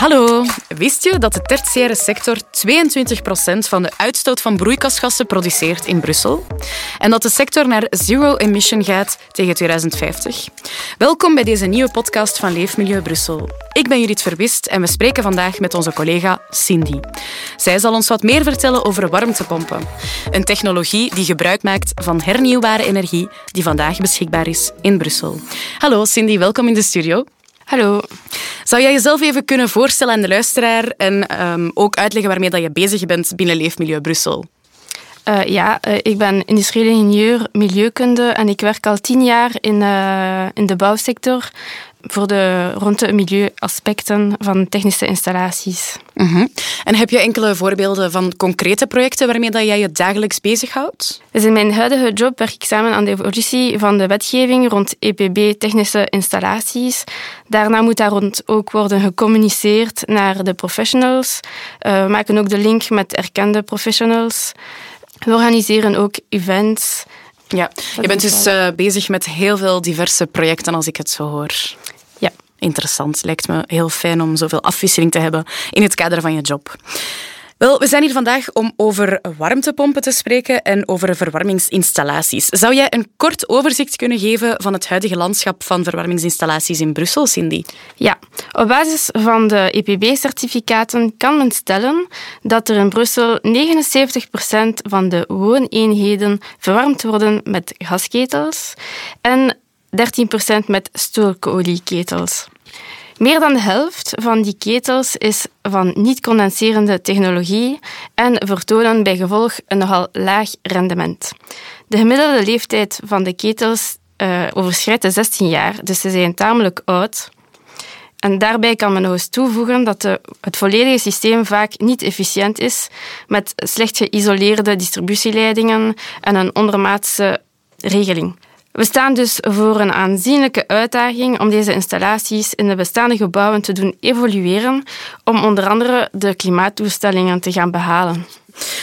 Hallo, 0.00 0.44
wist 0.68 1.04
je 1.04 1.18
dat 1.18 1.32
de 1.32 1.42
tertiaire 1.42 1.94
sector 1.94 2.36
22% 2.36 2.40
van 3.58 3.82
de 3.82 3.90
uitstoot 3.96 4.40
van 4.40 4.56
broeikasgassen 4.56 5.26
produceert 5.26 5.86
in 5.86 6.00
Brussel? 6.00 6.46
En 6.98 7.10
dat 7.10 7.22
de 7.22 7.30
sector 7.30 7.68
naar 7.68 7.86
zero 7.90 8.36
emission 8.36 8.84
gaat 8.84 9.18
tegen 9.32 9.54
2050? 9.54 10.48
Welkom 10.98 11.34
bij 11.34 11.44
deze 11.44 11.66
nieuwe 11.66 11.90
podcast 11.90 12.38
van 12.38 12.52
Leefmilieu 12.52 13.02
Brussel. 13.02 13.48
Ik 13.72 13.88
ben 13.88 14.00
Judith 14.00 14.22
Verwist 14.22 14.66
en 14.66 14.80
we 14.80 14.86
spreken 14.86 15.22
vandaag 15.22 15.58
met 15.58 15.74
onze 15.74 15.92
collega 15.92 16.40
Cindy. 16.50 17.00
Zij 17.56 17.78
zal 17.78 17.94
ons 17.94 18.08
wat 18.08 18.22
meer 18.22 18.42
vertellen 18.42 18.84
over 18.84 19.08
warmtepompen. 19.08 19.80
Een 20.30 20.44
technologie 20.44 21.14
die 21.14 21.24
gebruik 21.24 21.62
maakt 21.62 21.92
van 21.94 22.20
hernieuwbare 22.20 22.84
energie 22.84 23.28
die 23.44 23.62
vandaag 23.62 23.98
beschikbaar 23.98 24.46
is 24.46 24.70
in 24.80 24.98
Brussel. 24.98 25.40
Hallo 25.78 26.04
Cindy, 26.04 26.38
welkom 26.38 26.68
in 26.68 26.74
de 26.74 26.82
studio. 26.82 27.24
Hallo. 27.70 28.00
Zou 28.64 28.82
jij 28.82 28.92
jezelf 28.92 29.20
even 29.20 29.44
kunnen 29.44 29.68
voorstellen 29.68 30.14
aan 30.14 30.20
de 30.20 30.28
luisteraar 30.28 30.84
en 30.96 31.42
um, 31.46 31.70
ook 31.74 31.96
uitleggen 31.96 32.30
waarmee 32.30 32.50
dat 32.50 32.60
je 32.60 32.70
bezig 32.70 33.06
bent 33.06 33.32
binnen 33.36 33.56
Leefmilieu 33.56 34.00
Brussel? 34.00 34.44
Uh, 35.28 35.44
ja, 35.44 35.78
uh, 35.88 35.94
ik 36.02 36.18
ben 36.18 36.44
industrieel 36.44 36.86
ingenieur 36.86 37.48
milieukunde 37.52 38.28
en 38.28 38.48
ik 38.48 38.60
werk 38.60 38.86
al 38.86 38.96
tien 38.96 39.24
jaar 39.24 39.50
in, 39.60 39.80
uh, 39.80 40.46
in 40.54 40.66
de 40.66 40.76
bouwsector 40.76 41.50
voor 42.02 42.26
de, 42.26 42.72
rond 42.72 42.98
de 42.98 43.12
milieuaspecten 43.12 44.34
van 44.38 44.68
technische 44.68 45.06
installaties. 45.06 45.96
Uh 46.14 46.32
-huh. 46.32 46.46
En 46.84 46.94
heb 46.94 47.10
je 47.10 47.20
enkele 47.20 47.54
voorbeelden 47.54 48.10
van 48.10 48.32
concrete 48.36 48.86
projecten 48.86 49.26
waarmee 49.26 49.50
dat 49.50 49.64
jij 49.64 49.78
je 49.78 49.92
dagelijks 49.92 50.40
bezighoudt? 50.40 51.22
Dus 51.30 51.44
in 51.44 51.52
mijn 51.52 51.72
huidige 51.72 52.12
job 52.12 52.38
werk 52.38 52.52
ik 52.52 52.64
samen 52.64 52.92
aan 52.92 53.04
de 53.04 53.10
evolutie 53.10 53.78
van 53.78 53.98
de 53.98 54.06
wetgeving 54.06 54.68
rond 54.68 54.94
EPB 54.98 55.58
technische 55.58 56.06
installaties. 56.06 57.04
Daarna 57.46 57.80
moet 57.80 57.96
daar 57.96 58.10
rond 58.10 58.42
ook 58.46 58.70
worden 58.70 59.00
gecommuniceerd 59.00 60.02
naar 60.06 60.44
de 60.44 60.54
professionals. 60.54 61.40
Uh, 61.86 62.02
we 62.02 62.08
maken 62.10 62.38
ook 62.38 62.48
de 62.48 62.58
link 62.58 62.90
met 62.90 63.14
erkende 63.14 63.62
professionals. 63.62 64.52
We 65.18 65.34
organiseren 65.34 65.96
ook 65.96 66.14
events. 66.28 67.04
Ja, 67.56 67.70
je 68.00 68.08
bent 68.08 68.20
dus 68.20 68.46
uh, 68.46 68.68
bezig 68.76 69.08
met 69.08 69.24
heel 69.24 69.56
veel 69.56 69.80
diverse 69.80 70.26
projecten 70.26 70.74
als 70.74 70.86
ik 70.86 70.96
het 70.96 71.10
zo 71.10 71.28
hoor. 71.28 71.50
Ja. 72.18 72.30
Interessant. 72.58 73.22
Lijkt 73.24 73.48
me 73.48 73.64
heel 73.66 73.88
fijn 73.88 74.20
om 74.20 74.36
zoveel 74.36 74.62
afwisseling 74.62 75.10
te 75.10 75.18
hebben 75.18 75.44
in 75.70 75.82
het 75.82 75.94
kader 75.94 76.20
van 76.20 76.34
je 76.34 76.40
job. 76.40 76.76
Wel, 77.60 77.78
we 77.78 77.86
zijn 77.86 78.02
hier 78.02 78.12
vandaag 78.12 78.52
om 78.52 78.72
over 78.76 79.20
warmtepompen 79.36 80.02
te 80.02 80.10
spreken 80.10 80.62
en 80.62 80.88
over 80.88 81.16
verwarmingsinstallaties. 81.16 82.46
Zou 82.46 82.74
jij 82.74 82.86
een 82.90 83.10
kort 83.16 83.48
overzicht 83.48 83.96
kunnen 83.96 84.18
geven 84.18 84.62
van 84.62 84.72
het 84.72 84.88
huidige 84.88 85.16
landschap 85.16 85.62
van 85.62 85.84
verwarmingsinstallaties 85.84 86.80
in 86.80 86.92
Brussel, 86.92 87.26
Cindy? 87.26 87.62
Ja, 87.96 88.18
op 88.52 88.68
basis 88.68 89.08
van 89.12 89.46
de 89.46 89.70
EPB-certificaten 89.70 91.16
kan 91.16 91.36
men 91.36 91.50
stellen 91.50 92.06
dat 92.42 92.68
er 92.68 92.76
in 92.76 92.88
Brussel 92.88 93.38
79% 93.38 93.42
van 94.88 95.08
de 95.08 95.24
wooneenheden 95.28 96.38
verwarmd 96.58 97.02
worden 97.02 97.40
met 97.44 97.74
gasketels 97.78 98.74
en 99.20 99.56
13% 100.62 100.66
met 100.66 100.90
stookolieketels. 100.92 102.48
Meer 103.20 103.40
dan 103.40 103.52
de 103.52 103.60
helft 103.60 104.12
van 104.22 104.42
die 104.42 104.54
ketels 104.58 105.16
is 105.16 105.46
van 105.62 105.92
niet-condenserende 105.94 107.00
technologie 107.00 107.78
en 108.14 108.46
vertonen 108.46 109.02
bij 109.02 109.16
gevolg 109.16 109.52
een 109.66 109.78
nogal 109.78 110.08
laag 110.12 110.50
rendement. 110.62 111.32
De 111.86 111.96
gemiddelde 111.96 112.44
leeftijd 112.44 113.00
van 113.04 113.22
de 113.22 113.32
ketels 113.32 113.96
uh, 114.16 114.42
overschrijdt 114.52 115.02
de 115.02 115.10
16 115.10 115.48
jaar, 115.48 115.84
dus 115.84 116.00
ze 116.00 116.10
zijn 116.10 116.34
tamelijk 116.34 116.82
oud. 116.84 117.28
En 118.18 118.38
daarbij 118.38 118.76
kan 118.76 118.92
men 118.92 119.02
nog 119.02 119.12
eens 119.12 119.28
toevoegen 119.28 119.84
dat 119.84 120.00
de, 120.00 120.20
het 120.40 120.56
volledige 120.56 120.98
systeem 120.98 121.46
vaak 121.46 121.78
niet 121.78 122.02
efficiënt 122.02 122.58
is, 122.58 122.88
met 123.26 123.52
slecht 123.56 123.96
geïsoleerde 123.96 124.76
distributieleidingen 124.76 125.94
en 126.20 126.34
een 126.34 126.54
ondermaatse 126.54 127.40
regeling. 127.78 128.36
We 128.80 128.86
staan 128.86 129.14
dus 129.14 129.38
voor 129.40 129.80
een 129.80 129.92
aanzienlijke 129.92 130.68
uitdaging 130.68 131.40
om 131.40 131.50
deze 131.50 131.72
installaties 131.72 132.54
in 132.54 132.68
de 132.68 132.74
bestaande 132.74 133.16
gebouwen 133.16 133.62
te 133.62 133.72
doen 133.72 133.96
evolueren, 134.00 134.82
om 135.24 135.44
onder 135.44 135.68
andere 135.68 136.08
de 136.12 136.34
klimaatdoelstellingen 136.34 137.40
te 137.40 137.52
gaan 137.52 137.70
behalen. 137.70 138.26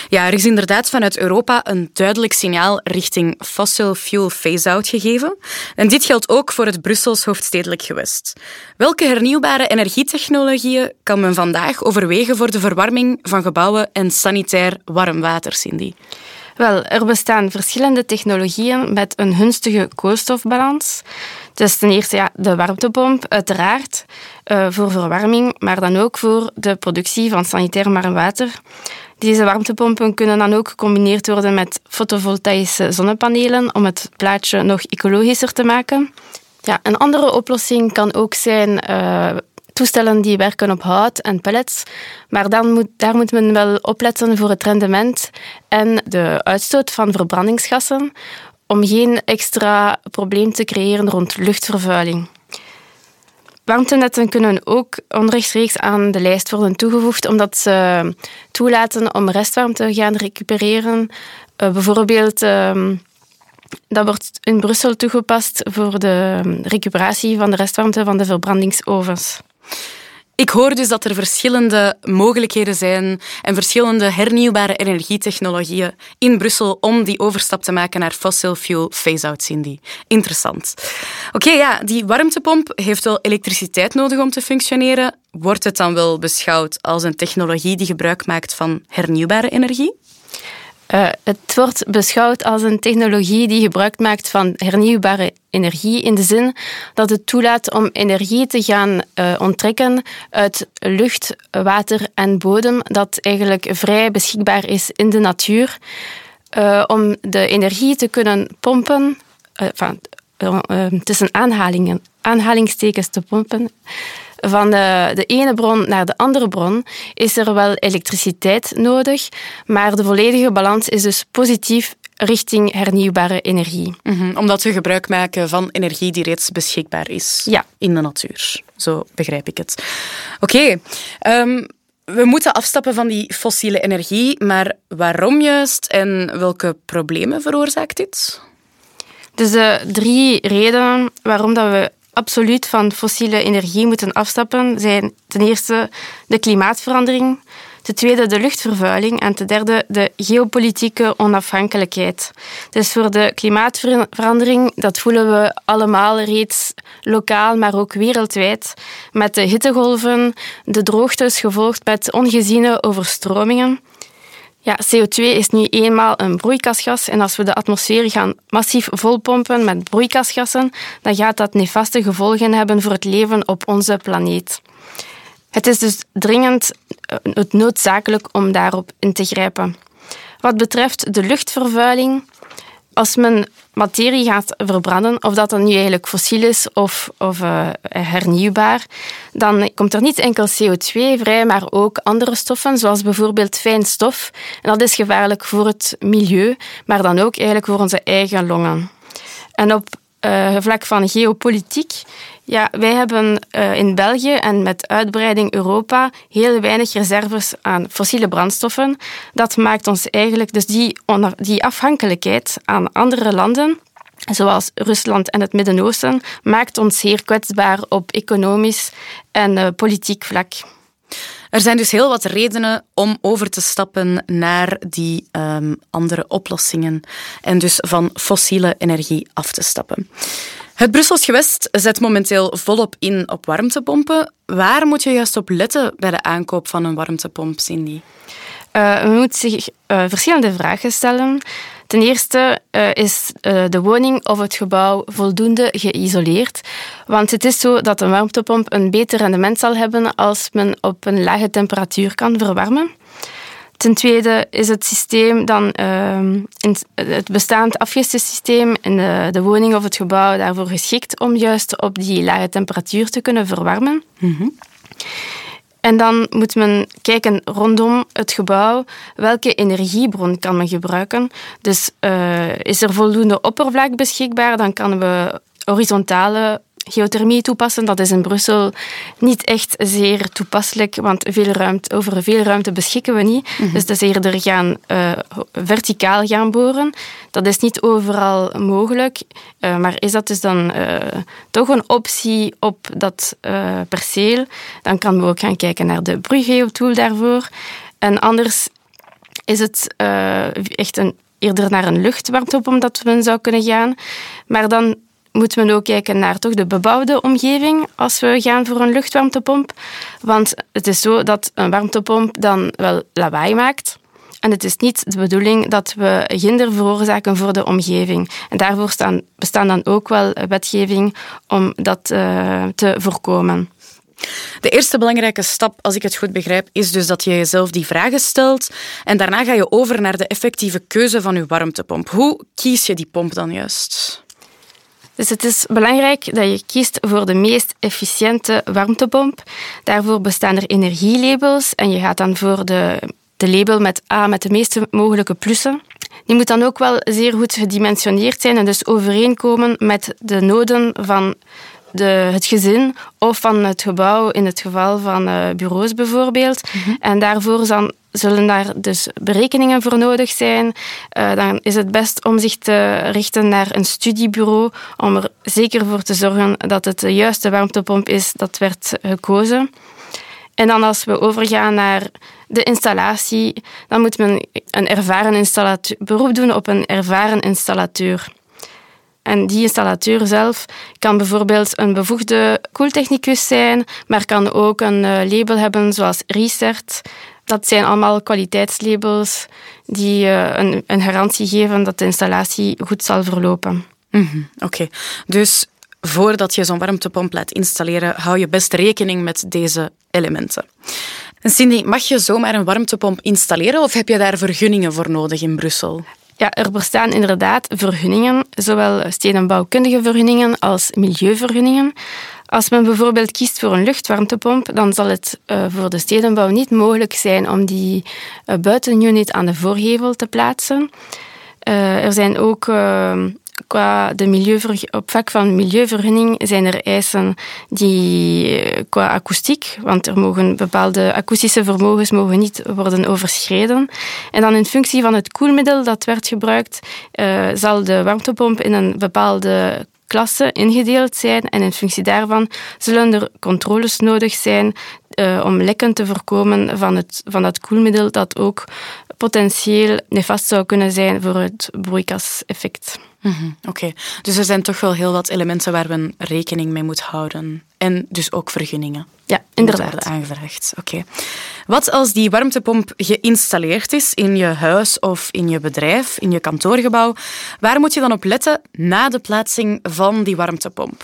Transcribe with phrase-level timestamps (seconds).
[0.09, 5.37] Ja, er is inderdaad vanuit Europa een duidelijk signaal richting fossil fuel phase-out gegeven.
[5.75, 8.33] En dit geldt ook voor het Brussels hoofdstedelijk gewest.
[8.75, 15.21] Welke hernieuwbare energietechnologieën kan men vandaag overwegen voor de verwarming van gebouwen en sanitair warm
[15.21, 15.93] water, Cindy?
[16.57, 21.01] Wel, er bestaan verschillende technologieën met een gunstige koolstofbalans.
[21.53, 24.06] Dus ten eerste ja, de warmtepomp, uiteraard,
[24.51, 28.51] uh, voor verwarming, maar dan ook voor de productie van sanitair warm water.
[29.18, 35.53] Deze warmtepompen kunnen dan ook gecombineerd worden met fotovoltaïsche zonnepanelen om het plaatje nog ecologischer
[35.53, 36.13] te maken.
[36.62, 39.29] Ja, een andere oplossing kan ook zijn uh,
[39.77, 41.83] toestellen die werken op hout en pellets.
[42.29, 45.29] Maar dan moet, daar moet men wel opletten voor het rendement
[45.67, 48.11] en de uitstoot van verbrandingsgassen
[48.67, 52.27] om geen extra probleem te creëren rond luchtvervuiling.
[53.63, 58.15] Warmtenetten kunnen ook onrechtstreeks aan de lijst worden toegevoegd omdat ze
[58.51, 60.99] toelaten om restwarmte te gaan recupereren.
[61.57, 62.91] Uh, bijvoorbeeld, uh,
[63.88, 69.41] dat wordt in Brussel toegepast voor de recuperatie van de restwarmte van de verbrandingsovens.
[70.38, 77.03] Ik hoor dus dat er verschillende mogelijkheden zijn en verschillende hernieuwbare energietechnologieën in Brussel om
[77.03, 79.79] die overstap te maken naar fossil fuel phase-out, Cindy.
[80.07, 80.73] Interessant.
[81.31, 85.19] Oké, ja, die warmtepomp heeft wel elektriciteit nodig om te functioneren.
[85.31, 89.95] Wordt het dan wel beschouwd als een technologie die gebruik maakt van hernieuwbare energie?
[90.93, 96.21] Uh, het wordt beschouwd als een technologie die gebruik maakt van hernieuwbare energie in de
[96.21, 96.55] zin
[96.93, 103.17] dat het toelaat om energie te gaan uh, onttrekken uit lucht, water en bodem dat
[103.17, 105.77] eigenlijk vrij beschikbaar is in de natuur.
[106.57, 109.17] Uh, om de energie te kunnen pompen,
[111.03, 113.69] tussen aanhalingen, aanhalingstekens te pompen,
[114.39, 119.29] van de, de ene bron naar de andere bron is er wel elektriciteit nodig,
[119.65, 123.95] maar de volledige balans is dus positief richting hernieuwbare energie.
[124.03, 127.65] Mm -hmm, omdat we gebruik maken van energie die reeds beschikbaar is ja.
[127.77, 128.62] in de natuur.
[128.75, 129.83] Zo begrijp ik het.
[130.39, 130.79] Oké.
[131.21, 131.41] Okay.
[131.41, 131.67] Um,
[132.06, 138.41] we moeten afstappen van die fossiele energie, maar waarom juist en welke problemen veroorzaakt dit?
[139.35, 145.41] Dus de drie redenen waarom dat we absoluut van fossiele energie moeten afstappen zijn ten
[145.41, 145.89] eerste
[146.27, 147.39] de klimaatverandering.
[147.81, 152.31] Ten tweede de luchtvervuiling en ten derde de geopolitieke onafhankelijkheid.
[152.69, 158.73] Dus voor de klimaatverandering, dat voelen we allemaal reeds lokaal, maar ook wereldwijd.
[159.11, 160.33] Met de hittegolven,
[160.63, 163.79] de droogtes gevolgd met ongeziene overstromingen.
[164.67, 169.65] Ja, CO2 is nu eenmaal een broeikasgas en als we de atmosfeer gaan massief volpompen
[169.65, 170.71] met broeikasgassen,
[171.01, 174.61] dan gaat dat nefaste gevolgen hebben voor het leven op onze planeet.
[175.49, 179.75] Het is dus dringend eh, noodzakelijk om daarop in te grijpen.
[180.39, 182.23] Wat betreft de luchtvervuiling,
[182.97, 187.69] als men materie gaat verbranden, of dat dan nu eigenlijk fossiel is of, of uh,
[187.81, 188.85] hernieuwbaar,
[189.33, 194.31] dan komt er niet enkel CO2 vrij, maar ook andere stoffen, zoals bijvoorbeeld fijnstof.
[194.61, 196.55] En dat is gevaarlijk voor het milieu,
[196.85, 198.89] maar dan ook eigenlijk voor onze eigen longen.
[199.51, 199.88] En op
[200.21, 201.93] uh, vlak van geopolitiek
[202.49, 208.27] ja, wij hebben uh, in België en met uitbreiding Europa heel weinig reserves aan fossiele
[208.27, 208.97] brandstoffen.
[209.33, 210.97] Dat maakt ons eigenlijk, dus die,
[211.35, 213.79] die afhankelijkheid aan andere landen,
[214.31, 218.91] zoals Rusland en het Midden-Oosten, maakt ons zeer kwetsbaar op economisch
[219.31, 220.53] en uh, politiek vlak.
[221.50, 227.01] Er zijn dus heel wat redenen om over te stappen naar die um, andere oplossingen
[227.41, 230.09] en dus van fossiele energie af te stappen.
[230.77, 234.33] Het Brussels gewest zet momenteel volop in op warmtepompen.
[234.45, 238.01] Waar moet je juist op letten bij de aankoop van een warmtepomp, Cindy?
[238.74, 241.41] Uh, we moeten zich uh, verschillende vragen stellen.
[241.88, 243.31] Ten eerste uh, is
[243.69, 246.62] de woning of het gebouw voldoende geïsoleerd.
[247.07, 251.06] Want het is zo dat een warmtepomp een beter rendement zal hebben als men op
[251.06, 252.89] een lage temperatuur kan verwarmen.
[253.77, 256.41] Ten tweede is het systeem dan uh,
[256.95, 261.95] het bestaand afgistensysteem in de, de, woning of het gebouw daarvoor geschikt om juist op
[261.95, 264.03] die lage temperatuur te kunnen verwarmen.
[264.19, 264.53] Mm
[265.79, 268.85] En dan moet men kijken rondom het gebouw
[269.15, 271.29] welke energiebron kan men gebruiken.
[271.62, 277.86] Dus uh, is er voldoende oppervlak beschikbaar, dan kunnen we horizontale geothermie toepassen.
[277.86, 278.72] Dat is in Brussel
[279.19, 283.50] niet echt zeer toepasselijk, want veel ruimte, over veel ruimte beschikken we niet.
[283.50, 283.74] Mm -hmm.
[283.74, 285.12] Dus dat is eerder gaan uh,
[285.54, 286.94] verticaal gaan boren.
[287.31, 289.19] Dat is niet overal mogelijk,
[289.60, 290.98] uh, maar is dat dus dan uh,
[291.51, 293.36] toch een optie op dat
[293.89, 294.45] perceel,
[294.81, 297.50] dan kan we ook gaan kijken naar de Brugeo-tool daarvoor.
[298.00, 298.68] En anders
[299.45, 299.95] is het
[300.75, 303.95] echt een, eerder naar een luchtwarmtepomp dat we zou kunnen gaan.
[304.48, 304.95] Maar dan
[305.38, 309.74] moeten we ook kijken naar toch de bebouwde omgeving als we gaan voor een luchtwarmtepomp.
[310.22, 314.00] Want het is zo dat een warmtepomp dan wel lawaai maakt.
[314.39, 318.30] En het is niet de bedoeling dat we hinder veroorzaken voor de omgeving.
[318.50, 321.16] En daarvoor staan, bestaan dan ook wel wetgeving
[321.48, 323.69] om dat uh, te voorkomen.
[324.60, 327.86] De eerste belangrijke stap, als ik het goed begrijp, is dus dat je jezelf die
[327.86, 328.69] vragen stelt
[329.04, 332.10] en daarna ga je over naar de effectieve keuze van je warmtepomp.
[332.10, 334.25] Hoe kies je die pomp dan juist?
[335.17, 339.43] Dus het is belangrijk dat je kiest voor de meest efficiënte warmtepomp.
[339.83, 342.99] Daarvoor bestaan er energielabels en je gaat dan voor de,
[343.37, 345.81] label met A met de meeste mogelijke plussen.
[346.25, 350.91] Die moet dan ook wel zeer goed gedimensioneerd zijn en dus overeenkomen met de noden
[350.99, 351.35] van
[351.92, 356.62] de, het gezin of van het gebouw, in het geval van uh, bureaus bijvoorbeeld.
[356.74, 356.95] Mhm.
[357.00, 357.66] En daarvoor
[358.12, 360.66] zullen daar dus berekeningen voor nodig zijn.
[361.18, 365.86] Uh, dan is het best om zich te richten naar een studiebureau om er zeker
[365.86, 369.69] voor te zorgen dat het de juiste warmtepomp is dat werd gekozen.
[370.56, 372.01] En dan als we overgaan naar
[372.48, 378.27] de installatie, dan moet men een ervaren installateur, beroep doen op een ervaren installateur.
[379.27, 380.65] En die installateur zelf
[381.00, 387.01] kan bijvoorbeeld een bevoegde koeltechnicus zijn, maar kan ook een eh, label hebben zoals Research.
[387.46, 389.46] Dat zijn allemaal kwaliteitslabels
[389.86, 393.86] die eh, een, garantie geven dat de installatie goed zal verlopen.
[394.12, 394.88] Mm Oké,
[395.25, 395.65] dus
[396.01, 400.65] voordat je zo'n warmtepomp laat installeren, hou je best rekening met deze elementen.
[401.41, 405.41] En Cindy, mag je zomaar een warmtepomp installeren of heb je daar vergunningen voor nodig
[405.41, 406.05] in Brussel?
[406.38, 411.94] Ja, er bestaan inderdaad vergunningen, zowel stedenbouwkundige vergunningen als milieuvergunningen.
[412.46, 416.72] Als men bijvoorbeeld kiest voor een luchtwarmtepomp, dan zal het uh, voor de stedenbouw niet
[416.72, 418.03] mogelijk zijn om die
[418.46, 420.89] uh, buitenunit aan de voorgevel te plaatsen.
[421.67, 422.67] Uh, er zijn ook
[423.67, 427.33] qua de op vlak van milieuvergunning zijn er eisen
[427.69, 433.89] die qua akoestiek, want er mogen bepaalde akoestische vermogens mogen niet worden overschreden.
[434.31, 436.79] En dan in functie van het koelmiddel dat werd gebruikt,
[437.13, 443.13] uh, zal de warmtepomp in een bepaalde klasse ingedeeld zijn en in functie daarvan zullen
[443.13, 444.73] er controles nodig zijn
[445.19, 448.63] uh, om lekken te voorkomen van, het, van dat koelmiddel dat ook
[449.17, 452.99] potentieel nefast zou kunnen zijn voor het broeikaseffect.
[453.27, 453.91] Mm Oké,
[454.22, 457.63] dus er zijn toch wel heel wat elementen waar we rekening mee moeten houden.
[457.77, 459.07] En dus ook vergunningen.
[459.25, 460.05] Ja, inderdaad.
[460.05, 460.74] aangevraagd.
[460.77, 461.03] Oké.
[461.65, 466.39] Wat als die warmtepomp geïnstalleerd is in je huis of in je bedrijf, in je
[466.39, 467.13] kantoorgebouw?
[467.60, 471.03] Waar moet je dan op letten na de plaatsing van die warmtepomp?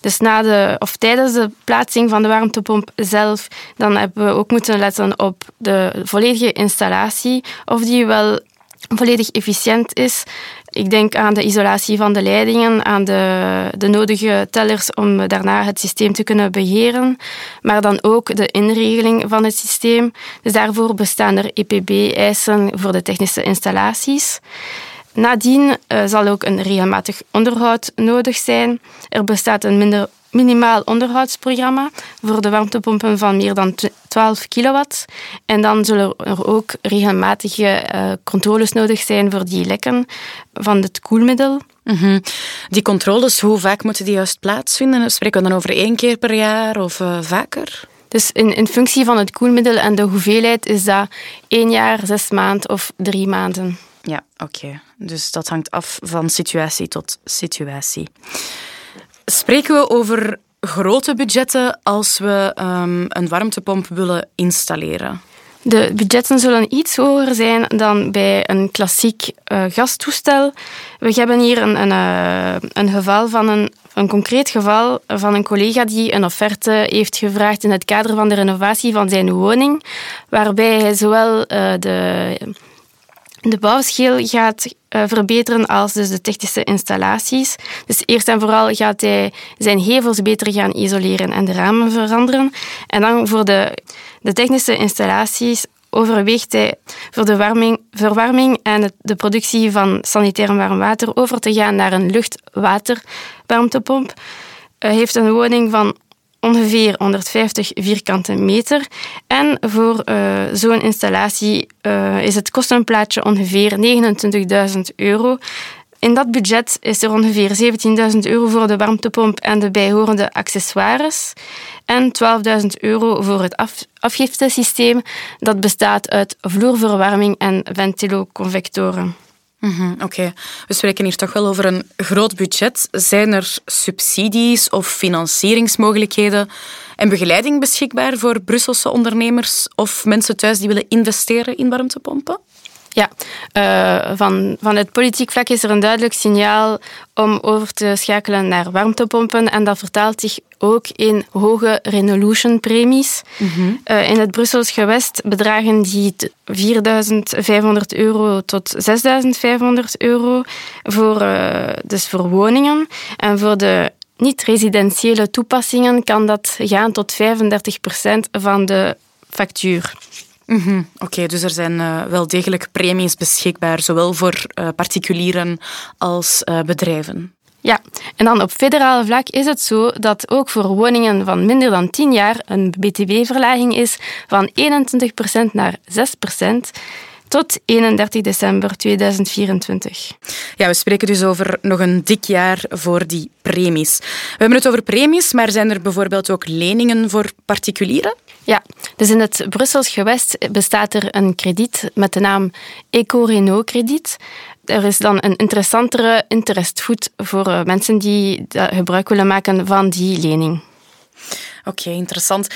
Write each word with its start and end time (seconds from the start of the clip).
Dus 0.00 0.18
na 0.18 0.42
de, 0.42 0.76
of 0.78 0.96
tijdens 0.96 1.32
de 1.32 1.50
plaatsing 1.64 2.10
van 2.10 2.22
de 2.22 2.28
warmtepomp 2.28 2.90
zelf, 2.96 3.48
dan 3.76 3.96
hebben 3.96 4.24
we 4.26 4.32
ook 4.32 4.50
moeten 4.50 4.78
letten 4.78 5.18
op 5.18 5.44
de 5.56 6.02
volledige 6.04 6.52
installatie, 6.52 7.44
of 7.64 7.82
die 7.84 8.06
wel 8.06 8.40
volledig 8.88 9.30
efficiënt 9.30 9.94
is. 9.94 10.22
Ik 10.70 10.90
denk 10.90 11.14
aan 11.14 11.34
de 11.34 11.42
isolatie 11.42 11.96
van 11.96 12.12
de 12.12 12.22
leidingen, 12.22 12.84
aan 12.84 13.04
de, 13.04 13.70
de 13.76 13.88
nodige 13.88 14.46
tellers 14.50 14.94
om 14.94 15.28
daarna 15.28 15.64
het 15.64 15.80
systeem 15.80 16.12
te 16.12 16.22
kunnen 16.22 16.52
beheren, 16.52 17.16
maar 17.62 17.80
dan 17.80 17.98
ook 18.02 18.36
de 18.36 18.46
inregeling 18.46 19.24
van 19.26 19.44
het 19.44 19.56
systeem. 19.56 20.12
Dus 20.42 20.52
daarvoor 20.52 20.94
bestaan 20.94 21.36
er 21.36 21.50
EPB-eisen 21.52 22.70
voor 22.74 22.92
de 22.92 23.02
technische 23.02 23.42
installaties. 23.42 24.40
Nadien 25.18 25.76
uh, 25.88 26.02
zal 26.06 26.26
ook 26.26 26.44
een 26.44 26.62
regelmatig 26.62 27.20
onderhoud 27.30 27.92
nodig 27.94 28.36
zijn. 28.36 28.80
Er 29.08 29.24
bestaat 29.24 29.64
een 29.64 29.78
minder 29.78 30.08
minimaal 30.30 30.82
onderhoudsprogramma 30.84 31.90
voor 32.22 32.40
de 32.40 32.50
warmtepompen 32.50 33.18
van 33.18 33.36
meer 33.36 33.54
dan 33.54 33.74
12 34.08 34.48
kilowatt. 34.48 35.04
En 35.46 35.62
dan 35.62 35.84
zullen 35.84 36.14
er 36.16 36.46
ook 36.46 36.72
regelmatige 36.82 37.84
uh, 37.94 38.12
controles 38.24 38.72
nodig 38.72 39.00
zijn 39.00 39.30
voor 39.30 39.44
die 39.44 39.64
lekken 39.64 40.06
van 40.52 40.82
het 40.82 41.00
koelmiddel. 41.00 41.60
Mm 41.84 42.20
Die 42.68 42.82
controles, 42.82 43.40
hoe 43.40 43.58
vaak 43.58 43.82
moeten 43.82 44.04
die 44.04 44.14
juist 44.14 44.40
plaatsvinden? 44.40 45.10
Spreken 45.10 45.42
we 45.42 45.48
dan 45.48 45.56
over 45.56 45.70
één 45.70 45.96
keer 45.96 46.16
per 46.16 46.34
jaar 46.34 46.80
of 46.80 47.00
uh, 47.00 47.18
vaker? 47.20 47.88
Dus 48.08 48.30
in, 48.32 48.54
in 48.54 48.66
functie 48.66 49.04
van 49.04 49.18
het 49.18 49.30
koelmiddel 49.30 49.76
en 49.76 49.94
de 49.94 50.02
hoeveelheid 50.02 50.66
is 50.66 50.84
dat 50.84 51.08
één 51.48 51.70
jaar, 51.70 52.00
zes 52.04 52.30
maanden 52.30 52.70
of 52.70 52.92
drie 52.96 53.26
maanden. 53.26 53.78
Ja, 54.08 54.24
oké. 54.36 54.80
Dus 54.96 55.30
dat 55.30 55.48
hangt 55.48 55.70
af 55.70 55.98
van 56.02 56.30
situatie 56.30 56.88
tot 56.88 57.18
situatie. 57.24 58.08
Spreken 59.24 59.74
we 59.74 59.90
over 59.90 60.38
grote 60.60 61.14
budgetten 61.14 61.78
als 61.82 62.18
we 62.18 62.56
um, 62.60 63.04
een 63.08 63.28
warmtepomp 63.28 63.86
willen 63.86 64.28
installeren? 64.34 65.20
De 65.62 65.92
budgetten 65.94 66.38
zullen 66.38 66.74
iets 66.74 66.96
hoger 66.96 67.34
zijn 67.34 67.64
dan 67.76 68.10
bij 68.10 68.50
een 68.50 68.70
klassiek 68.70 69.30
uh, 69.52 69.64
gastoestel. 69.68 70.52
We 70.98 71.12
hebben 71.14 71.40
hier 71.40 71.62
een, 71.62 71.80
een, 71.80 71.90
uh, 71.90 72.68
een 72.72 72.88
geval 72.88 73.28
van 73.28 73.48
een, 73.48 73.72
een 73.94 74.08
concreet 74.08 74.50
geval 74.50 75.00
van 75.06 75.34
een 75.34 75.44
collega 75.44 75.84
die 75.84 76.12
een 76.12 76.24
offerte 76.24 76.86
heeft 76.88 77.16
gevraagd 77.16 77.64
in 77.64 77.70
het 77.70 77.84
kader 77.84 78.14
van 78.14 78.28
de 78.28 78.34
renovatie 78.34 78.92
van 78.92 79.08
zijn 79.08 79.32
woning, 79.32 79.84
waarbij 80.28 80.80
hij 80.80 80.94
zowel 80.94 81.38
uh, 81.38 81.72
de 81.78 82.54
de 83.40 83.58
bouwschil 83.58 84.26
gaat 84.26 84.66
uh, 84.66 85.02
verbeteren 85.06 85.66
als 85.66 85.92
dus 85.92 86.08
de 86.08 86.20
technische 86.20 86.64
installaties. 86.64 87.56
Dus 87.86 88.02
eerst 88.04 88.28
en 88.28 88.40
vooral 88.40 88.74
gaat 88.74 89.00
hij 89.00 89.32
zijn 89.58 89.78
hevels 89.78 90.22
beter 90.22 90.52
gaan 90.52 90.70
isoleren 90.70 91.32
en 91.32 91.44
de 91.44 91.52
ramen 91.52 91.92
veranderen. 91.92 92.52
En 92.86 93.00
dan 93.00 93.28
voor 93.28 93.44
de, 93.44 93.78
de 94.20 94.32
technische 94.32 94.76
installaties 94.76 95.64
overweegt 95.90 96.52
hij 96.52 96.74
voor 97.10 97.24
de 97.24 97.36
warming, 97.36 97.80
verwarming 97.90 98.58
en 98.62 98.92
de 99.00 99.14
productie 99.14 99.70
van 99.70 99.98
sanitair 100.00 100.56
warm 100.56 100.78
water 100.78 101.16
over 101.16 101.40
te 101.40 101.52
gaan 101.52 101.74
naar 101.74 101.92
een 101.92 102.10
luchtwaterwarmtepomp. 102.10 104.12
Hij 104.78 104.94
heeft 104.94 105.14
een 105.14 105.32
woning 105.32 105.70
van 105.70 105.96
ongeveer 106.40 106.94
150 106.98 107.70
vierkante 107.74 108.34
meter. 108.34 108.86
En 109.26 109.58
voor 109.60 110.02
uh, 110.04 110.42
zo'n 110.52 110.80
installatie 110.80 111.66
uh, 111.82 112.22
is 112.22 112.34
het 112.34 112.50
kostenplaatje 112.50 113.24
ongeveer 113.24 113.76
29.000 114.74 114.80
euro. 114.96 115.38
In 115.98 116.14
dat 116.14 116.30
budget 116.30 116.76
is 116.80 117.02
er 117.02 117.10
ongeveer 117.10 117.72
17.000 118.12 118.18
euro 118.20 118.46
voor 118.46 118.66
de 118.66 118.76
warmtepomp 118.76 119.40
en 119.40 119.58
de 119.58 119.70
bijhorende 119.70 120.32
accessoires. 120.32 121.32
En 121.84 122.12
12.000 122.60 122.66
euro 122.80 123.22
voor 123.22 123.42
het 123.42 123.56
af 123.56 123.84
afgiftesysteem. 123.98 125.02
Dat 125.38 125.60
bestaat 125.60 126.10
uit 126.10 126.36
vloerverwarming 126.40 127.38
en 127.38 127.62
ventiloconvectoren. 127.72 129.27
Mm 129.58 129.96
Oké, 130.02 130.32
we 130.66 130.74
spreken 130.74 131.04
hier 131.04 131.16
toch 131.16 131.32
wel 131.32 131.46
over 131.46 131.64
een 131.64 131.90
groot 131.96 132.36
budget. 132.36 132.88
Zijn 132.90 133.32
er 133.32 133.56
subsidies 133.66 134.70
of 134.70 134.86
financieringsmogelijkheden 134.86 136.48
en 136.96 137.08
begeleiding 137.08 137.60
beschikbaar 137.60 138.16
voor 138.16 138.40
Brusselse 138.40 138.90
ondernemers 138.90 139.68
of 139.74 140.04
mensen 140.04 140.36
thuis 140.36 140.58
die 140.58 140.68
willen 140.68 140.88
investeren 140.88 141.56
in 141.56 141.68
warmtepompen? 141.68 142.40
Ja, 142.98 143.10
uh, 143.52 144.16
van, 144.16 144.56
van 144.60 144.76
het 144.76 144.92
politiek 144.92 145.30
vlak 145.30 145.48
is 145.48 145.62
er 145.62 145.70
een 145.70 145.80
duidelijk 145.80 146.12
signaal 146.12 146.78
om 147.14 147.38
over 147.42 147.72
te 147.72 147.92
schakelen 147.96 148.48
naar 148.48 148.70
warmtepompen. 148.70 149.50
En 149.50 149.64
dat 149.64 149.78
vertaalt 149.78 150.20
zich 150.20 150.38
ook 150.58 150.88
in 150.88 151.26
hoge 151.30 151.78
Renolution-premies. 151.82 153.22
Mm 153.36 153.80
uh, 153.86 154.10
in 154.10 154.18
het 154.18 154.30
Brussels 154.30 154.70
gewest 154.70 155.20
bedragen 155.24 155.82
die 155.82 156.14
4.500 156.52 156.82
euro 157.88 158.40
tot 158.40 158.74
6.500 158.74 159.84
euro 159.98 160.42
voor, 160.82 161.22
uh, 161.22 161.68
dus 161.84 162.08
voor 162.08 162.28
woningen. 162.28 162.86
En 163.16 163.38
voor 163.38 163.56
de 163.56 163.92
niet-residentiële 164.16 165.30
toepassingen 165.30 166.04
kan 166.04 166.26
dat 166.26 166.56
gaan 166.58 166.92
tot 166.92 167.12
35% 167.12 167.16
van 168.30 168.66
de 168.66 168.96
factuur. 169.30 169.92
Mm 170.48 170.88
Oké, 170.98 171.26
dus 171.26 171.42
er 171.42 171.50
zijn 171.50 171.72
uh, 171.72 172.04
wel 172.04 172.26
degelijk 172.26 172.68
premies 172.72 173.14
beschikbaar, 173.14 173.80
zowel 173.80 174.12
voor 174.12 174.44
uh, 174.54 174.68
particulieren 174.76 175.58
als 175.98 176.42
uh, 176.44 176.60
bedrijven. 176.60 177.34
Ja, 177.60 177.80
en 178.16 178.24
dan 178.24 178.42
op 178.42 178.50
federaal 178.50 179.04
vlak 179.04 179.28
is 179.28 179.46
het 179.46 179.60
zo 179.60 179.90
dat 179.90 180.30
ook 180.30 180.48
voor 180.48 180.66
woningen 180.66 181.24
van 181.24 181.46
minder 181.46 181.70
dan 181.70 181.90
10 181.90 182.12
jaar 182.12 182.42
een 182.44 182.74
btw-verlaging 182.80 183.76
is 183.76 183.98
van 184.26 184.50
21% 185.48 185.52
naar 185.52 185.76
6% 185.92 186.00
tot 187.28 187.58
31 187.64 188.22
december 188.22 188.76
2024. 188.76 190.12
Ja, 190.56 190.66
we 190.66 190.74
spreken 190.74 191.06
dus 191.06 191.22
over 191.22 191.58
nog 191.62 191.80
een 191.80 192.04
dik 192.04 192.24
jaar 192.24 192.64
voor 192.68 193.06
die 193.06 193.30
premies. 193.42 193.98
We 193.98 194.04
hebben 194.36 194.58
het 194.58 194.68
over 194.68 194.82
premies, 194.82 195.32
maar 195.32 195.50
zijn 195.50 195.70
er 195.70 195.80
bijvoorbeeld 195.80 196.30
ook 196.30 196.46
leningen 196.46 197.10
voor 197.10 197.30
particulieren? 197.44 198.14
Ja, 198.44 198.62
dus 198.96 199.10
in 199.10 199.20
het 199.20 199.46
Brussels 199.48 199.88
gewest 199.88 200.50
bestaat 200.52 200.94
er 200.94 201.16
een 201.16 201.34
krediet 201.34 201.90
met 201.94 202.12
de 202.12 202.20
naam 202.20 202.50
Eco-Renault-krediet. 202.90 204.16
Er 204.64 204.84
is 204.84 204.98
dan 204.98 205.16
een 205.20 205.36
interessantere 205.36 206.24
interestvoet 206.28 207.10
voor 207.16 207.46
eh, 207.46 207.62
mensen 207.62 207.98
die 207.98 208.46
gebruik 208.48 209.08
willen 209.08 209.26
maken 209.26 209.66
van 209.66 209.90
die 209.90 210.20
lening. 210.20 210.60
Oké, 211.64 211.90
interessant. 211.90 212.46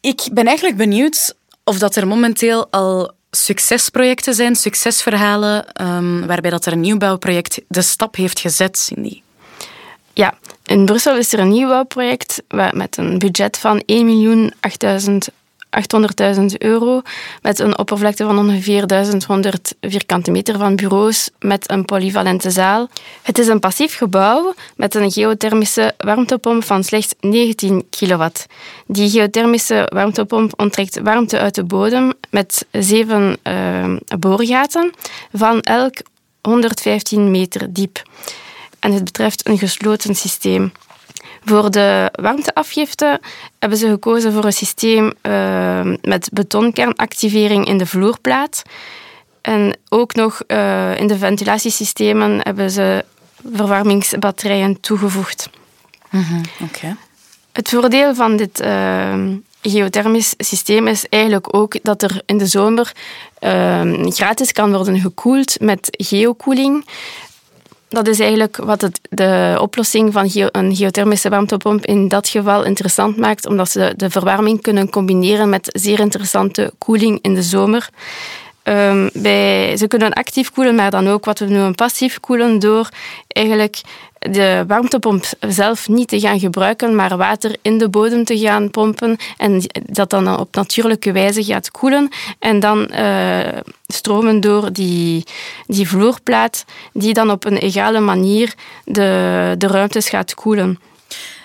Ik 0.00 0.28
ben 0.32 0.46
eigenlijk 0.46 0.76
benieuwd 0.76 1.34
of 1.64 1.78
dat 1.78 1.96
er 1.96 2.06
momenteel 2.06 2.66
al 2.70 3.12
succesprojecten 3.34 4.34
zijn, 4.34 4.56
succesverhalen, 4.56 5.64
um, 5.82 6.26
waarbij 6.26 6.50
dat 6.50 6.66
er 6.66 6.72
een 6.72 6.80
nieuwbouwproject 6.80 7.60
de 7.68 7.82
stap 7.82 8.16
heeft 8.16 8.40
gezet, 8.40 8.78
Cindy. 8.78 9.20
Ja, 10.12 10.34
in 10.64 10.84
Brussel 10.84 11.16
is 11.16 11.32
er 11.32 11.38
een 11.38 11.48
nieuwbouwproject 11.48 12.42
met 12.72 12.96
een 12.96 13.18
budget 13.18 13.58
van 13.58 13.82
1.800.000 13.92 15.34
800.000 16.36 16.44
euro 16.58 17.02
met 17.42 17.58
een 17.58 17.78
oppervlakte 17.78 18.24
van 18.24 18.38
ongeveer 18.38 18.86
1100 18.86 19.74
vierkante 19.80 20.30
meter 20.30 20.58
van 20.58 20.76
bureaus 20.76 21.30
met 21.38 21.70
een 21.70 21.84
polyvalente 21.84 22.50
zaal. 22.50 22.88
Het 23.22 23.38
is 23.38 23.46
een 23.46 23.60
passief 23.60 23.96
gebouw 23.96 24.54
met 24.76 24.94
een 24.94 25.10
geothermische 25.10 25.94
warmtepomp 25.96 26.64
van 26.64 26.84
slechts 26.84 27.14
19 27.20 27.86
kilowatt. 27.90 28.46
Die 28.86 29.10
geothermische 29.10 29.90
warmtepomp 29.92 30.60
onttrekt 30.60 31.00
warmte 31.02 31.38
uit 31.38 31.54
de 31.54 31.64
bodem 31.64 32.12
met 32.30 32.66
zeven 32.70 33.36
uh, 33.42 33.96
boorgaten 34.18 34.92
van 35.32 35.60
elk 35.60 35.94
115 36.40 37.30
meter 37.30 37.72
diep. 37.72 38.02
En 38.78 38.92
het 38.92 39.04
betreft 39.04 39.48
een 39.48 39.58
gesloten 39.58 40.14
systeem. 40.14 40.72
Voor 41.44 41.70
de 41.70 42.10
warmteafgifte 42.12 43.20
hebben 43.58 43.78
ze 43.78 43.88
gekozen 43.88 44.32
voor 44.32 44.44
een 44.44 44.52
systeem 44.52 45.12
uh, 45.22 45.80
met 46.02 46.28
betonkernactivering 46.32 47.66
in 47.66 47.78
de 47.78 47.86
vloerplaat. 47.86 48.62
En 49.40 49.76
ook 49.88 50.14
nog 50.14 50.42
uh, 50.46 50.98
in 50.98 51.06
de 51.06 51.18
ventilatiesystemen 51.18 52.40
hebben 52.42 52.70
ze 52.70 53.04
verwarmingsbatterijen 53.52 54.80
toegevoegd. 54.80 55.50
Mm 56.10 56.22
-hmm. 56.22 56.40
Okay. 56.60 56.96
Het 57.52 57.68
voordeel 57.68 58.14
van 58.14 58.36
dit, 58.36 58.60
uh, 58.60 59.14
geothermisch 59.62 60.34
systeem 60.38 60.86
is 60.86 61.08
eigenlijk 61.08 61.56
ook 61.56 61.76
dat 61.82 62.02
er 62.02 62.22
in 62.26 62.38
de 62.38 62.46
zomer 62.46 62.92
ehm, 63.38 64.10
gratis 64.10 64.52
kan 64.52 64.72
worden 64.72 65.00
gekoeld 65.00 65.60
met 65.60 65.88
geokoeling. 65.90 66.86
Dat 67.94 68.08
is 68.08 68.20
eigenlijk 68.20 68.56
wat 68.56 68.80
het, 68.80 69.00
de 69.10 69.58
oplossing 69.60 70.12
van 70.12 70.28
een 70.32 70.76
geothermische 70.76 71.28
warmtepomp 71.28 71.84
in 71.84 72.08
dat 72.08 72.28
geval 72.28 72.64
interessant 72.64 73.16
maakt, 73.16 73.46
omdat 73.46 73.70
ze 73.70 73.94
de 73.96 74.10
verwarming 74.10 74.62
kunnen 74.62 74.90
combineren 74.90 75.48
met 75.48 75.68
zeer 75.72 76.00
interessante 76.00 76.72
koeling 76.78 77.18
in 77.22 77.34
de 77.34 77.42
zomer. 77.42 77.88
Um, 78.64 79.10
bij, 79.12 79.76
ze 79.76 79.86
kunnen 79.86 80.12
actief 80.12 80.50
koelen, 80.50 80.74
maar 80.74 80.90
dan 80.90 81.08
ook 81.08 81.24
wat 81.24 81.38
we 81.38 81.44
noemen 81.44 81.74
passief 81.74 82.20
koelen, 82.20 82.58
door 82.58 82.88
eigenlijk 83.28 83.80
de 84.30 84.64
warmtepomp 84.66 85.24
zelf 85.40 85.88
niet 85.88 86.08
te 86.08 86.20
gaan 86.20 86.38
gebruiken, 86.38 86.94
maar 86.94 87.16
water 87.16 87.56
in 87.62 87.78
de 87.78 87.88
bodem 87.88 88.24
te 88.24 88.38
gaan 88.38 88.70
pompen 88.70 89.16
en 89.36 89.62
dat 89.86 90.10
dan 90.10 90.38
op 90.38 90.54
natuurlijke 90.54 91.12
wijze 91.12 91.44
gaat 91.44 91.70
koelen 91.70 92.08
en 92.38 92.60
dan 92.60 92.90
uh, 92.92 93.38
stromen 93.86 94.40
door 94.40 94.72
die, 94.72 95.24
die 95.66 95.88
vloerplaat 95.88 96.64
die 96.92 97.14
dan 97.14 97.30
op 97.30 97.44
een 97.44 97.56
egale 97.56 98.00
manier 98.00 98.54
de, 98.84 99.54
de 99.58 99.66
ruimtes 99.66 100.08
gaat 100.08 100.34
koelen. 100.34 100.78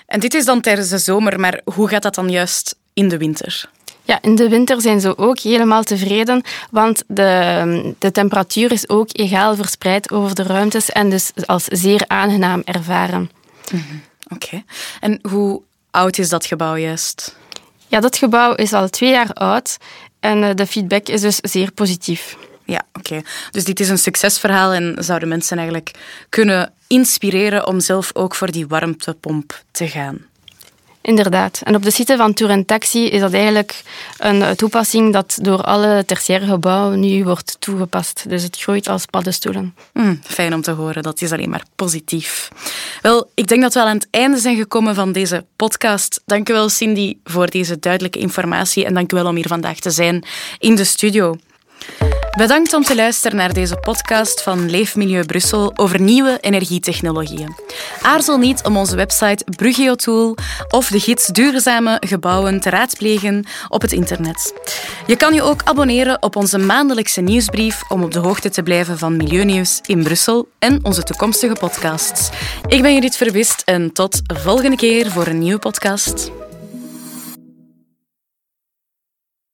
En 0.06 0.20
dit 0.20 0.34
is 0.34 0.44
dan 0.44 0.60
tijdens 0.60 0.88
de 0.88 0.98
zomer, 0.98 1.40
maar 1.40 1.60
hoe 1.74 1.88
gaat 1.88 2.02
dat 2.02 2.14
dan 2.14 2.30
juist 2.30 2.76
in 2.92 3.08
de 3.08 3.18
winter? 3.18 3.70
Ja, 4.10 4.18
in 4.22 4.34
de 4.34 4.48
winter 4.48 4.80
zijn 4.80 5.00
ze 5.00 5.18
ook 5.18 5.38
helemaal 5.38 5.82
tevreden, 5.82 6.42
want 6.70 7.02
de, 7.06 7.94
de 7.98 8.10
temperatuur 8.10 8.72
is 8.72 8.88
ook 8.88 9.08
egaal 9.12 9.54
verspreid 9.56 10.10
over 10.10 10.34
de 10.34 10.42
ruimtes 10.42 10.90
en 10.90 11.10
dus 11.10 11.32
als 11.46 11.64
zeer 11.64 12.04
aangenaam 12.06 12.62
ervaren. 12.64 13.30
Mhm, 13.72 13.82
oké. 14.28 14.62
En 15.00 15.18
hoe 15.30 15.62
oud 15.90 16.18
is 16.18 16.28
dat 16.28 16.46
gebouw 16.46 16.76
juist? 16.76 17.36
Ja, 17.86 18.00
dat 18.00 18.16
gebouw 18.16 18.54
is 18.54 18.72
al 18.72 18.88
twee 18.88 19.10
jaar 19.10 19.32
oud 19.32 19.76
en 20.20 20.44
eh, 20.44 20.54
de 20.54 20.66
feedback 20.66 21.08
is 21.08 21.20
dus 21.20 21.38
zeer 21.42 21.72
positief. 21.72 22.36
Ja, 22.64 22.82
oké. 22.92 23.20
Dus 23.50 23.64
dit 23.64 23.80
is 23.80 23.88
een 23.88 23.98
succesverhaal 23.98 24.72
en 24.72 24.96
zouden 24.98 25.28
mensen 25.28 25.56
eigenlijk 25.56 25.90
kunnen 26.28 26.72
inspireren 26.86 27.66
om 27.66 27.80
zelf 27.80 28.10
ook 28.14 28.34
voor 28.34 28.50
die 28.50 28.66
warmtepomp 28.66 29.62
te 29.70 29.88
gaan. 29.88 30.28
Inderdaad. 31.02 31.60
En 31.64 31.74
op 31.74 31.82
de 31.82 31.90
site 31.90 32.16
van 32.16 32.32
Tour 32.32 32.64
Taxi 32.64 33.06
is 33.06 33.20
dat 33.20 33.32
eigenlijk 33.32 33.82
een 34.18 34.56
toepassing 34.56 35.12
dat 35.12 35.38
door 35.42 35.62
alle 35.62 36.04
tertiaire 36.04 36.46
gebouwen 36.46 37.00
nu 37.00 37.24
wordt 37.24 37.56
toegepast. 37.58 38.28
Dus 38.28 38.42
het 38.42 38.56
groeit 38.56 38.88
als 38.88 39.06
paddenstoelen. 39.06 39.74
Mm, 39.92 40.20
fijn 40.24 40.54
om 40.54 40.62
te 40.62 40.70
horen. 40.70 41.02
Dat 41.02 41.22
is 41.22 41.32
alleen 41.32 41.50
maar 41.50 41.64
positief. 41.74 42.48
Wel, 43.02 43.30
ik 43.34 43.46
denk 43.46 43.62
dat 43.62 43.74
we 43.74 43.80
aan 43.80 43.96
het 43.96 44.08
einde 44.10 44.38
zijn 44.38 44.56
gekomen 44.56 44.94
van 44.94 45.12
deze 45.12 45.44
podcast. 45.56 46.22
Dank 46.26 46.48
u 46.48 46.52
wel, 46.52 46.68
Cindy, 46.68 47.16
voor 47.24 47.50
deze 47.50 47.78
duidelijke 47.78 48.18
informatie 48.18 48.84
en 48.84 48.94
dank 48.94 49.12
u 49.12 49.16
wel 49.16 49.26
om 49.26 49.36
hier 49.36 49.48
vandaag 49.48 49.78
te 49.78 49.90
zijn 49.90 50.24
in 50.58 50.74
de 50.74 50.84
studio. 50.84 51.36
Bedankt 52.36 52.72
om 52.74 52.82
te 52.82 52.94
luisteren 52.94 53.36
naar 53.36 53.52
deze 53.52 53.76
podcast 53.76 54.42
van 54.42 54.70
Leefmilieu 54.70 55.24
Brussel 55.24 55.72
over 55.76 56.00
nieuwe 56.00 56.38
energietechnologieën. 56.40 57.54
Aarzel 58.02 58.38
niet 58.38 58.64
om 58.64 58.76
onze 58.76 58.96
website 58.96 59.44
Bruggeotool 59.56 60.36
of 60.68 60.88
de 60.88 61.00
gids 61.00 61.26
Duurzame 61.26 61.96
Gebouwen 62.06 62.60
te 62.60 62.70
raadplegen 62.70 63.44
op 63.68 63.82
het 63.82 63.92
internet. 63.92 64.54
Je 65.06 65.16
kan 65.16 65.34
je 65.34 65.42
ook 65.42 65.62
abonneren 65.64 66.22
op 66.22 66.36
onze 66.36 66.58
maandelijkse 66.58 67.20
nieuwsbrief 67.20 67.82
om 67.88 68.02
op 68.02 68.12
de 68.12 68.18
hoogte 68.18 68.50
te 68.50 68.62
blijven 68.62 68.98
van 68.98 69.16
milieunieuws 69.16 69.80
in 69.86 70.02
Brussel 70.02 70.48
en 70.58 70.84
onze 70.84 71.02
toekomstige 71.02 71.54
podcasts. 71.54 72.30
Ik 72.66 72.82
ben 72.82 72.94
Judith 72.94 73.16
Verwist 73.16 73.62
en 73.64 73.92
tot 73.92 74.20
volgende 74.24 74.76
keer 74.76 75.10
voor 75.10 75.26
een 75.26 75.38
nieuwe 75.38 75.58
podcast. 75.58 76.30